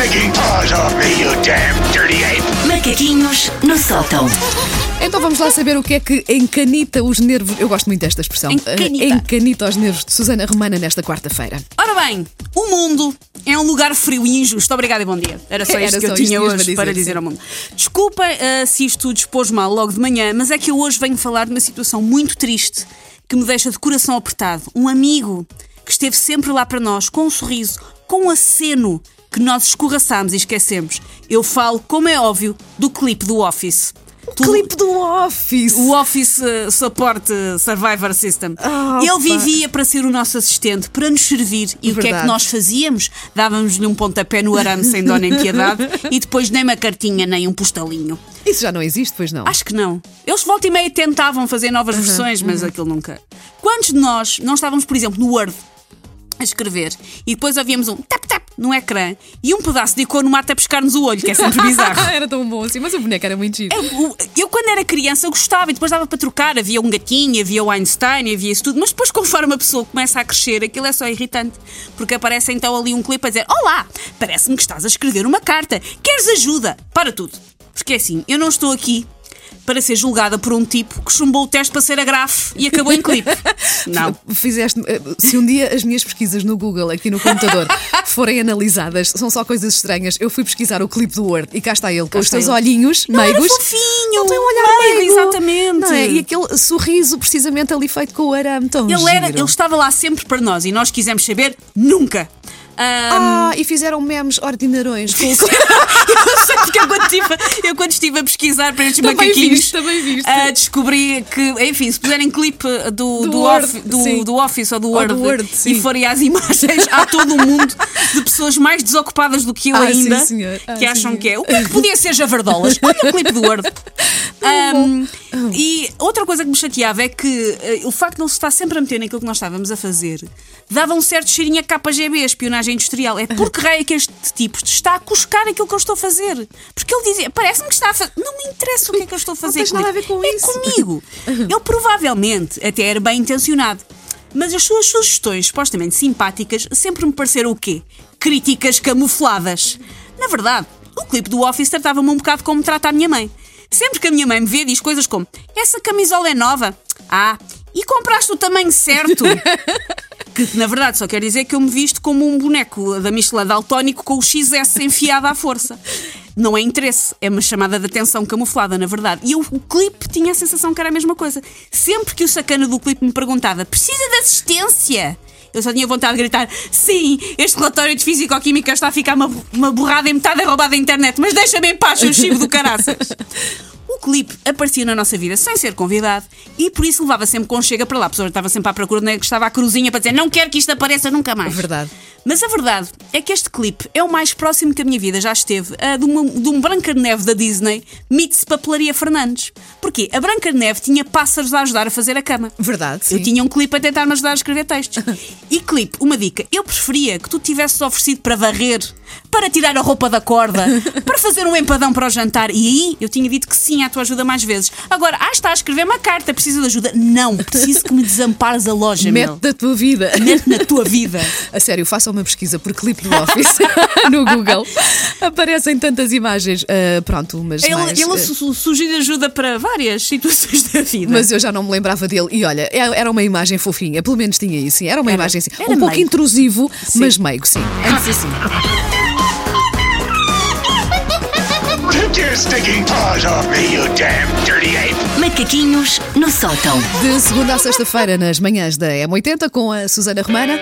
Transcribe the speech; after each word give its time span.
stinking 0.00 0.32
paws 0.32 0.72
off 0.72 0.94
me, 0.96 1.20
you 1.20 1.28
damn 1.42 1.76
dirty 1.92 2.24
ape! 2.24 2.40
Macaquinhos 2.66 3.50
no 3.62 3.76
sótão. 3.76 4.26
Então 4.98 5.20
vamos 5.20 5.38
lá 5.38 5.50
saber 5.50 5.76
o 5.76 5.82
que 5.82 5.92
é 5.92 6.00
que 6.00 6.24
encanita 6.26 7.02
os 7.02 7.18
nervos. 7.18 7.60
Eu 7.60 7.68
gosto 7.68 7.86
muito 7.86 8.00
desta 8.00 8.22
expressão. 8.22 8.50
Encanita. 8.50 9.04
Eh, 9.04 9.08
encanita 9.08 9.68
os 9.68 9.76
nervos 9.76 10.04
de 10.06 10.12
Susana 10.14 10.46
Romana 10.46 10.78
nesta 10.78 11.02
quarta-feira. 11.02 11.62
Ora 11.78 11.94
bem, 12.00 12.26
o 12.54 12.70
mundo 12.70 13.14
é 13.44 13.58
um 13.58 13.62
lugar 13.62 13.94
frio 13.94 14.26
e 14.26 14.40
injusto. 14.40 14.72
Obrigada 14.72 15.02
e 15.02 15.06
bom 15.06 15.18
dia. 15.18 15.38
Era 15.50 15.66
só 15.66 15.72
Era 15.72 15.84
isto 15.84 16.00
que 16.00 16.06
só 16.06 16.12
eu 16.14 16.16
tinha 16.16 16.40
hoje 16.40 16.56
dizer, 16.56 16.76
para 16.76 16.94
sim. 16.94 16.98
dizer 16.98 17.16
ao 17.18 17.22
mundo. 17.22 17.38
Desculpa 17.76 18.24
ah, 18.24 18.64
se 18.64 18.86
isto 18.86 19.12
dispôs 19.12 19.50
mal 19.50 19.70
logo 19.70 19.92
de 19.92 20.00
manhã, 20.00 20.32
mas 20.32 20.50
é 20.50 20.56
que 20.56 20.70
eu 20.70 20.78
hoje 20.78 20.98
venho 20.98 21.18
falar 21.18 21.44
de 21.44 21.50
uma 21.50 21.60
situação 21.60 22.00
muito 22.00 22.38
triste 22.38 22.86
que 23.28 23.36
me 23.36 23.44
deixa 23.44 23.70
de 23.70 23.78
coração 23.78 24.16
apertado. 24.16 24.62
Um 24.74 24.88
amigo 24.88 25.46
que 25.84 25.92
esteve 25.92 26.16
sempre 26.16 26.50
lá 26.52 26.64
para 26.64 26.80
nós, 26.80 27.10
com 27.10 27.26
um 27.26 27.30
sorriso, 27.30 27.78
com 28.06 28.26
um 28.26 28.30
aceno 28.30 29.02
que 29.30 29.40
nós 29.40 29.64
escorraçámos 29.64 30.32
e 30.32 30.36
esquecemos. 30.36 31.00
Eu 31.28 31.42
falo, 31.42 31.78
como 31.86 32.08
é 32.08 32.18
óbvio, 32.20 32.56
do 32.78 32.90
clipe 32.90 33.24
do 33.26 33.38
Office. 33.38 33.94
Tu- 34.36 34.42
Clipe 34.44 34.76
do 34.76 34.90
Office. 34.90 35.72
o 35.74 35.92
Office 35.98 36.38
uh, 36.38 36.70
Support 36.70 37.30
uh, 37.30 37.58
Survivor 37.58 38.12
System. 38.14 38.54
Ah, 38.58 39.00
Ele 39.02 39.18
vivia 39.18 39.68
para 39.68 39.84
ser 39.84 40.04
o 40.04 40.10
nosso 40.10 40.36
assistente, 40.38 40.90
para 40.90 41.08
nos 41.10 41.22
servir. 41.22 41.70
E 41.82 41.90
o 41.90 41.94
que 41.94 42.00
é 42.00 42.02
que 42.02 42.08
Verdade. 42.10 42.26
nós 42.26 42.44
fazíamos? 42.46 43.10
Dávamos-lhe 43.34 43.86
um 43.86 43.94
pontapé 43.94 44.42
no 44.42 44.56
arame 44.56 44.84
sem 44.84 45.02
dó 45.02 45.16
nem 45.16 45.34
piedade 45.36 45.88
e 46.12 46.20
depois 46.20 46.50
nem 46.50 46.62
uma 46.62 46.76
cartinha 46.76 47.26
nem 47.26 47.48
um 47.48 47.52
postalinho. 47.52 48.18
Isso 48.46 48.60
já 48.60 48.70
não 48.70 48.82
existe, 48.82 49.14
pois 49.16 49.32
não? 49.32 49.46
Acho 49.46 49.64
que 49.64 49.72
não. 49.74 50.00
Eles 50.26 50.42
volta 50.44 50.66
e 50.66 50.70
meia 50.70 50.90
tentavam 50.90 51.48
fazer 51.48 51.70
novas 51.70 51.96
Uhum, 51.96 52.02
versões, 52.02 52.42
mas 52.42 52.62
aquilo 52.62 52.86
nunca. 52.86 53.20
Quantos 53.60 53.88
de 53.88 53.98
nós 53.98 54.38
não 54.38 54.54
estávamos, 54.54 54.84
por 54.84 54.96
exemplo, 54.96 55.18
no 55.18 55.32
Word 55.32 55.52
a 56.38 56.44
escrever 56.44 56.94
e 57.26 57.34
depois 57.34 57.56
ouvíamos 57.56 57.88
um 57.88 57.96
no 58.60 58.74
ecrã 58.74 59.16
e 59.42 59.54
um 59.54 59.62
pedaço 59.62 59.96
de 59.96 60.04
cor 60.04 60.22
no 60.22 60.28
mato 60.28 60.52
a 60.52 60.54
pescar-nos 60.54 60.94
o 60.94 61.04
olho, 61.04 61.20
que 61.20 61.30
é 61.30 61.34
sempre 61.34 61.62
bizarro. 61.62 61.98
era 62.12 62.28
tão 62.28 62.46
bom 62.46 62.62
assim, 62.62 62.78
mas 62.78 62.92
o 62.92 63.00
boneco 63.00 63.24
era 63.24 63.34
muito 63.34 63.56
giro. 63.56 63.74
Eu, 63.74 64.16
eu, 64.36 64.48
quando 64.48 64.68
era 64.68 64.84
criança, 64.84 65.26
eu 65.26 65.30
gostava 65.30 65.70
e 65.70 65.74
depois 65.74 65.90
dava 65.90 66.06
para 66.06 66.18
trocar. 66.18 66.58
Havia 66.58 66.78
um 66.78 66.90
gatinho, 66.90 67.40
havia 67.40 67.64
o 67.64 67.70
Einstein, 67.70 68.34
havia 68.34 68.52
isso 68.52 68.62
tudo. 68.62 68.78
Mas 68.78 68.90
depois, 68.90 69.10
conforme 69.10 69.54
a 69.54 69.58
pessoa 69.58 69.86
começa 69.86 70.20
a 70.20 70.24
crescer, 70.24 70.62
aquilo 70.62 70.84
é 70.84 70.92
só 70.92 71.08
irritante. 71.08 71.58
Porque 71.96 72.14
aparece 72.14 72.52
então 72.52 72.76
ali 72.76 72.92
um 72.92 73.02
clipe 73.02 73.26
a 73.26 73.30
dizer: 73.30 73.46
Olá, 73.48 73.86
parece-me 74.18 74.56
que 74.56 74.62
estás 74.62 74.84
a 74.84 74.88
escrever 74.88 75.24
uma 75.24 75.40
carta. 75.40 75.80
Queres 76.02 76.28
ajuda? 76.28 76.76
Para 76.92 77.10
tudo. 77.10 77.32
Porque 77.72 77.94
é 77.94 77.96
assim, 77.96 78.22
eu 78.28 78.38
não 78.38 78.48
estou 78.48 78.72
aqui 78.72 79.06
para 79.66 79.80
ser 79.80 79.96
julgada 79.96 80.38
por 80.38 80.52
um 80.52 80.64
tipo 80.64 81.00
que 81.02 81.12
chumbou 81.12 81.44
o 81.44 81.46
teste 81.46 81.70
para 81.72 81.80
ser 81.80 81.98
a 82.00 82.04
grafe 82.04 82.52
e 82.56 82.66
acabou 82.68 82.92
em 82.92 83.00
clipe. 83.02 83.30
Não. 83.86 84.16
Fizeste. 84.34 84.80
eh, 84.86 85.00
Se 85.18 85.36
um 85.38 85.44
dia 85.46 85.74
as 85.74 85.84
minhas 85.84 86.02
pesquisas 86.04 86.42
no 86.44 86.56
Google, 86.56 86.90
aqui 86.90 87.10
no 87.10 87.20
computador, 87.20 87.66
forem 88.06 88.40
analisadas, 88.40 89.12
são 89.14 89.30
só 89.30 89.44
coisas 89.44 89.74
estranhas. 89.74 90.16
Eu 90.20 90.28
fui 90.30 90.44
pesquisar 90.44 90.82
o 90.82 90.88
clipe 90.88 91.14
do 91.14 91.24
Word 91.24 91.48
e 91.52 91.60
cá 91.60 91.72
está 91.72 91.92
ele, 91.92 92.08
com 92.08 92.18
os 92.18 92.28
teus 92.30 92.44
ele. 92.44 92.52
olhinhos 92.52 93.06
Não, 93.08 93.20
era 93.20 93.32
meigos. 93.32 93.56
fofinho, 93.56 94.20
Ele 94.20 94.28
tem 94.28 94.38
um 94.38 94.46
olhar 94.46 94.78
meigo, 94.78 94.98
meigo. 94.98 95.12
exatamente. 95.20 95.78
Não 95.80 95.92
é? 95.92 96.08
E 96.08 96.18
aquele 96.20 96.58
sorriso, 96.58 97.18
precisamente 97.18 97.72
ali 97.72 97.88
feito 97.88 98.14
com 98.14 98.24
o 98.24 98.32
arame 98.34 98.68
tão 98.68 98.90
Ele, 98.90 99.10
era, 99.10 99.26
giro. 99.26 99.38
ele 99.38 99.44
estava 99.44 99.76
lá 99.76 99.90
sempre 99.90 100.24
para 100.24 100.40
nós 100.40 100.64
e 100.64 100.72
nós 100.72 100.90
quisemos 100.90 101.24
saber 101.24 101.56
nunca. 101.74 102.28
Ah, 102.82 103.50
Ah, 103.52 103.58
e 103.58 103.64
fizeram 103.64 104.00
memes 104.00 104.38
ordinarões 104.38 105.12
com 105.14 105.24
o 105.24 105.28
Eu 105.30 106.46
sei 106.46 106.56
porque 106.56 106.78
eu 106.78 106.88
quando, 106.88 107.02
estive, 107.02 107.20
eu 107.24 107.28
quando 107.28 107.59
estive 108.10 108.18
a 108.20 108.24
pesquisar 108.24 108.74
para 108.74 108.84
estes 108.84 109.00
Também 109.00 109.16
macaquinhos 109.16 109.50
viste, 109.60 109.72
também 109.72 110.02
viste. 110.02 110.30
descobri 110.52 111.24
que, 111.32 111.40
enfim, 111.64 111.90
se 111.90 111.98
puserem 112.00 112.30
clipe 112.30 112.66
do, 112.92 113.22
Do 113.22 113.28
do, 113.30 113.38
Word, 113.40 113.64
off- 113.64 113.80
do- 113.80 114.24
do 114.24 114.34
Office 114.36 114.72
ou 114.72 114.80
do 114.80 114.88
Ou 114.88 114.94
Word, 114.94 115.14
do 115.14 115.20
Word, 115.22 115.48
e 115.66 115.80
forem 115.80 116.04
às 116.06 116.20
imagens, 116.22 116.88
há 116.90 117.06
todo 117.06 117.34
um 117.34 117.38
mundo 117.46 117.74
de 118.14 118.20
pessoas 118.22 118.56
mais 118.56 118.82
desocupadas 118.82 119.44
do 119.44 119.54
que 119.54 119.70
eu 119.70 119.76
Ah, 119.76 119.80
ainda 119.82 120.18
sim. 120.20 120.44
Ah, 120.44 120.72
que 120.74 120.78
sim, 120.80 120.86
acham 120.86 121.12
senhor. 121.12 121.18
que 121.18 121.28
é. 121.28 121.38
O 121.38 121.44
que 121.44 121.52
é 121.54 121.62
que 121.62 121.70
podia 121.70 121.96
ser 121.96 122.12
javardolas? 122.14 122.78
Olha 122.82 122.96
o 123.04 123.12
clipe 123.12 123.32
do 123.32 123.42
Word. 123.42 123.62
Ahm, 124.42 125.06
e 125.52 125.90
outra 125.98 126.24
coisa 126.24 126.44
que 126.44 126.50
me 126.50 126.56
chateava 126.56 127.02
é 127.02 127.08
que 127.08 127.58
eh, 127.60 127.80
o 127.84 127.90
facto 127.90 128.16
de 128.16 128.22
ele 128.22 128.28
se 128.28 128.34
estar 128.34 128.50
sempre 128.50 128.78
a 128.78 128.80
meter 128.80 128.98
naquilo 128.98 129.20
que 129.20 129.26
nós 129.26 129.36
estávamos 129.36 129.70
a 129.70 129.76
fazer 129.76 130.20
dava 130.70 130.94
um 130.94 131.02
certo 131.02 131.28
cheirinho 131.28 131.60
a 131.60 131.62
KGB, 131.62 132.20
espionagem 132.20 132.74
industrial. 132.74 133.18
É 133.18 133.26
porque 133.26 133.60
raio 133.60 133.80
é 133.80 133.84
que 133.84 133.94
este 133.94 134.12
tipo 134.34 134.58
está 134.64 134.94
a 134.94 135.00
cuscar 135.00 135.46
aquilo 135.48 135.66
que 135.66 135.74
eu 135.74 135.78
estou 135.78 135.94
a 135.94 135.96
fazer. 135.96 136.48
Porque 136.74 136.94
ele 136.94 137.04
dizia, 137.04 137.30
parece-me 137.30 137.68
que 137.68 137.74
está 137.74 137.90
a 137.90 137.94
fazer. 137.94 138.12
Não 138.16 138.36
me 138.36 138.52
interessa 138.52 138.92
o 138.92 138.94
que 138.94 139.02
é 139.02 139.06
que 139.06 139.14
eu 139.14 139.18
estou 139.18 139.32
a 139.32 139.36
fazer. 139.36 139.58
tens 139.58 139.72
nada 139.72 139.88
a 139.88 139.92
ver 139.92 140.06
com 140.06 140.22
é 140.24 140.28
isso. 140.36 140.46
comigo. 140.46 141.02
Ele 141.26 141.60
provavelmente 141.60 142.64
até 142.64 142.82
era 142.82 143.00
bem 143.00 143.18
intencionado. 143.18 143.80
Mas 144.32 144.54
as 144.54 144.62
suas 144.62 144.86
sugestões, 144.86 145.48
supostamente 145.48 145.96
simpáticas, 145.96 146.68
sempre 146.72 147.04
me 147.04 147.12
pareceram 147.12 147.50
o 147.50 147.56
quê? 147.56 147.82
Críticas 148.20 148.78
camufladas. 148.78 149.76
Na 150.16 150.28
verdade, 150.28 150.68
o 150.96 151.04
clipe 151.04 151.28
do 151.28 151.40
Office 151.40 151.68
tratava-me 151.68 152.08
um 152.08 152.16
bocado 152.16 152.44
como 152.44 152.62
trata 152.62 152.90
a 152.90 152.92
minha 152.92 153.08
mãe. 153.08 153.28
Sempre 153.70 154.00
que 154.00 154.08
a 154.08 154.10
minha 154.10 154.26
mãe 154.26 154.40
me 154.40 154.46
vê, 154.46 154.64
diz 154.64 154.80
coisas 154.80 155.06
como: 155.06 155.26
Essa 155.56 155.80
camisola 155.80 156.28
é 156.28 156.34
nova? 156.34 156.76
Ah, 157.08 157.38
e 157.74 157.84
compraste 157.84 158.32
o 158.32 158.36
tamanho 158.36 158.72
certo? 158.72 159.24
que 160.34 160.56
na 160.56 160.66
verdade 160.66 160.98
só 160.98 161.06
quer 161.06 161.20
dizer 161.20 161.44
que 161.44 161.54
eu 161.54 161.60
me 161.60 161.70
visto 161.70 162.00
como 162.00 162.26
um 162.26 162.38
boneco 162.38 163.00
da 163.00 163.10
Michelin 163.10 163.46
daltónico 163.46 164.02
com 164.04 164.18
o 164.18 164.22
XS 164.22 164.76
enfiado 164.80 165.26
à 165.26 165.34
força. 165.34 165.78
Não 166.36 166.56
é 166.56 166.60
interesse, 166.60 167.14
é 167.20 167.28
uma 167.28 167.40
chamada 167.40 167.78
de 167.78 167.86
atenção 167.86 168.24
camuflada, 168.24 168.78
na 168.78 168.86
verdade. 168.86 169.22
E 169.24 169.32
eu, 169.32 169.40
o 169.50 169.60
clipe 169.60 170.08
tinha 170.08 170.32
a 170.32 170.34
sensação 170.34 170.72
que 170.72 170.80
era 170.80 170.88
a 170.88 170.92
mesma 170.92 171.14
coisa. 171.14 171.42
Sempre 171.70 172.14
que 172.14 172.24
o 172.24 172.28
sacana 172.28 172.66
do 172.66 172.78
clipe 172.78 173.04
me 173.04 173.12
perguntava: 173.12 173.64
precisa 173.64 174.08
de 174.08 174.16
assistência? 174.16 175.18
Eu 175.52 175.62
só 175.62 175.72
tinha 175.72 175.86
vontade 175.86 176.14
de 176.14 176.18
gritar: 176.18 176.48
sim, 176.70 177.18
este 177.36 177.56
relatório 177.56 177.94
de 177.94 178.04
físico-química 178.04 178.72
está 178.72 178.88
a 178.88 178.92
ficar 178.92 179.14
uma, 179.14 179.30
uma 179.52 179.72
borrada 179.72 180.08
e 180.08 180.12
metade 180.12 180.42
roubada 180.44 180.70
da 180.70 180.76
internet, 180.76 181.20
mas 181.20 181.34
deixa-me 181.34 181.68
em 181.68 181.76
paz, 181.76 182.00
seu 182.00 182.12
chivo 182.12 182.38
do 182.38 182.48
caraças. 182.48 182.96
Clipe 184.02 184.34
aparecia 184.44 184.84
na 184.84 184.94
nossa 184.94 185.16
vida 185.18 185.36
sem 185.36 185.56
ser 185.56 185.74
convidado 185.74 186.24
e 186.58 186.70
por 186.70 186.84
isso 186.84 187.02
levava 187.02 187.26
sempre 187.26 187.48
com 187.48 187.60
chega 187.60 187.84
para 187.84 187.98
lá. 187.98 188.06
A 188.06 188.10
pessoa 188.10 188.28
estava 188.28 188.48
sempre 188.48 188.70
à 188.70 188.74
procura, 188.74 189.00
né, 189.00 189.18
que 189.18 189.24
estava 189.24 189.46
à 189.46 189.50
cruzinha 189.50 189.90
para 189.90 190.00
dizer 190.00 190.12
não 190.12 190.28
quero 190.30 190.50
que 190.50 190.58
isto 190.58 190.70
apareça 190.70 191.10
nunca 191.10 191.34
mais. 191.34 191.54
Verdade. 191.54 191.90
Mas 192.22 192.42
a 192.42 192.48
verdade 192.48 192.90
é 193.14 193.22
que 193.22 193.32
este 193.32 193.48
clipe 193.48 193.88
é 193.94 194.02
o 194.02 194.10
mais 194.12 194.34
próximo 194.34 194.74
que 194.74 194.82
a 194.82 194.84
minha 194.84 194.98
vida 195.00 195.18
já 195.22 195.32
esteve 195.32 195.74
ah, 195.78 195.96
de, 195.96 196.04
uma- 196.04 196.24
de 196.28 196.48
um 196.50 196.60
Branca 196.60 196.92
de 196.92 197.00
Neve 197.00 197.24
da 197.24 197.32
Disney 197.32 197.82
meets 198.10 198.44
Papelaria 198.44 198.92
Fernandes. 198.92 199.52
Porquê? 199.80 200.08
A 200.12 200.20
Branca 200.20 200.52
de 200.52 200.58
Neve 200.58 200.80
tinha 200.82 201.02
pássaros 201.02 201.54
a 201.54 201.60
ajudar 201.62 201.86
a 201.86 201.90
fazer 201.90 202.18
a 202.18 202.22
cama. 202.22 202.52
Verdade, 202.58 203.06
sim. 203.06 203.14
Eu 203.16 203.22
tinha 203.22 203.42
um 203.42 203.48
clipe 203.48 203.74
a 203.74 203.80
tentar 203.80 204.04
me 204.04 204.12
ajudar 204.12 204.32
a 204.32 204.34
escrever 204.34 204.64
textos. 204.64 205.02
E 205.50 205.58
clipe, 205.60 205.96
uma 206.00 206.16
dica, 206.16 206.46
eu 206.52 206.62
preferia 206.62 207.18
que 207.18 207.28
tu 207.28 207.40
tivesses 207.40 207.80
oferecido 207.80 208.20
para 208.20 208.36
varrer, 208.36 208.78
para 209.30 209.50
tirar 209.50 209.76
a 209.76 209.80
roupa 209.80 210.08
da 210.08 210.20
corda, 210.20 210.64
para 211.04 211.18
fazer 211.18 211.44
um 211.44 211.56
empadão 211.56 211.92
para 211.92 212.06
o 212.06 212.10
jantar. 212.10 212.50
E 212.52 212.54
aí 212.68 212.96
eu 213.00 213.08
tinha 213.08 213.28
dito 213.28 213.48
que 213.48 213.56
sim 213.56 213.82
à 213.82 213.89
tua 213.90 214.02
ajuda 214.02 214.24
mais 214.24 214.42
vezes. 214.42 214.70
Agora, 214.88 215.16
ah, 215.20 215.30
está 215.32 215.50
a 215.50 215.54
escrever 215.54 215.84
uma 215.84 215.98
carta, 215.98 216.32
preciso 216.32 216.60
de 216.60 216.66
ajuda. 216.66 216.92
Não, 216.94 217.36
preciso 217.36 217.84
que 217.84 217.92
me 217.92 218.02
desampares 218.02 218.66
a 218.66 218.72
loja, 218.72 219.10
Mete 219.12 219.26
meu. 219.26 219.36
da 219.36 219.52
tua 219.52 219.74
vida. 219.74 220.12
Mete 220.20 220.48
na 220.48 220.58
tua 220.60 220.84
vida. 220.84 221.20
A 221.52 221.60
sério, 221.60 221.84
façam 221.84 222.12
uma 222.12 222.24
pesquisa 222.24 222.58
por 222.58 222.72
clipe 222.72 223.02
do 223.02 223.14
Office 223.14 223.58
no 224.10 224.24
Google. 224.24 224.66
Aparecem 225.20 225.78
tantas 225.78 226.12
imagens. 226.12 226.64
ah, 226.68 227.02
pronto, 227.02 227.42
mas. 227.44 227.62
Ele, 227.64 227.74
mais, 227.74 227.98
ele 228.00 228.12
ah, 228.12 228.18
su- 228.18 228.54
sugere 228.54 228.96
ajuda 228.96 229.28
para 229.28 229.58
várias 229.58 230.02
situações 230.04 230.62
da 230.64 230.82
vida. 230.82 231.12
Mas 231.12 231.30
eu 231.30 231.38
já 231.38 231.50
não 231.52 231.62
me 231.62 231.70
lembrava 231.70 232.06
dele. 232.08 232.28
E 232.30 232.44
olha, 232.44 232.68
é- 232.72 232.78
era 233.00 233.10
uma 233.10 233.22
imagem 233.22 233.58
fofinha, 233.58 234.02
pelo 234.02 234.16
menos 234.16 234.38
tinha 234.38 234.58
isso. 234.58 234.78
sim. 234.78 234.88
Era 234.88 235.00
uma 235.00 235.10
Era. 235.10 235.22
imagem 235.22 235.38
assim, 235.40 235.50
um 235.62 235.66
pouco 235.78 235.86
meigo. 235.86 236.00
intrusivo, 236.00 236.70
Sim. 236.86 237.00
mas 237.00 237.18
meigo, 237.18 237.46
sim. 237.46 237.60
Antes 237.86 238.08
assim. 238.08 239.09
Your 242.20 242.36
stinking 242.36 242.84
paws 242.84 243.24
off 243.24 243.48
me, 243.50 243.72
you 243.72 243.82
damn 243.96 244.28
dirty 244.44 244.76
ape! 244.76 244.94
Macaquinhos 245.18 245.98
no 246.14 246.30
sótão. 246.30 246.78
De 247.00 247.18
segunda 247.18 247.54
a 247.54 247.58
sexta-feira, 247.58 248.18
nas 248.18 248.38
manhãs 248.38 248.76
da 248.76 248.88
M80, 248.88 249.50
com 249.50 249.72
a 249.72 249.88
Susana 249.88 250.20
Romana. 250.20 250.60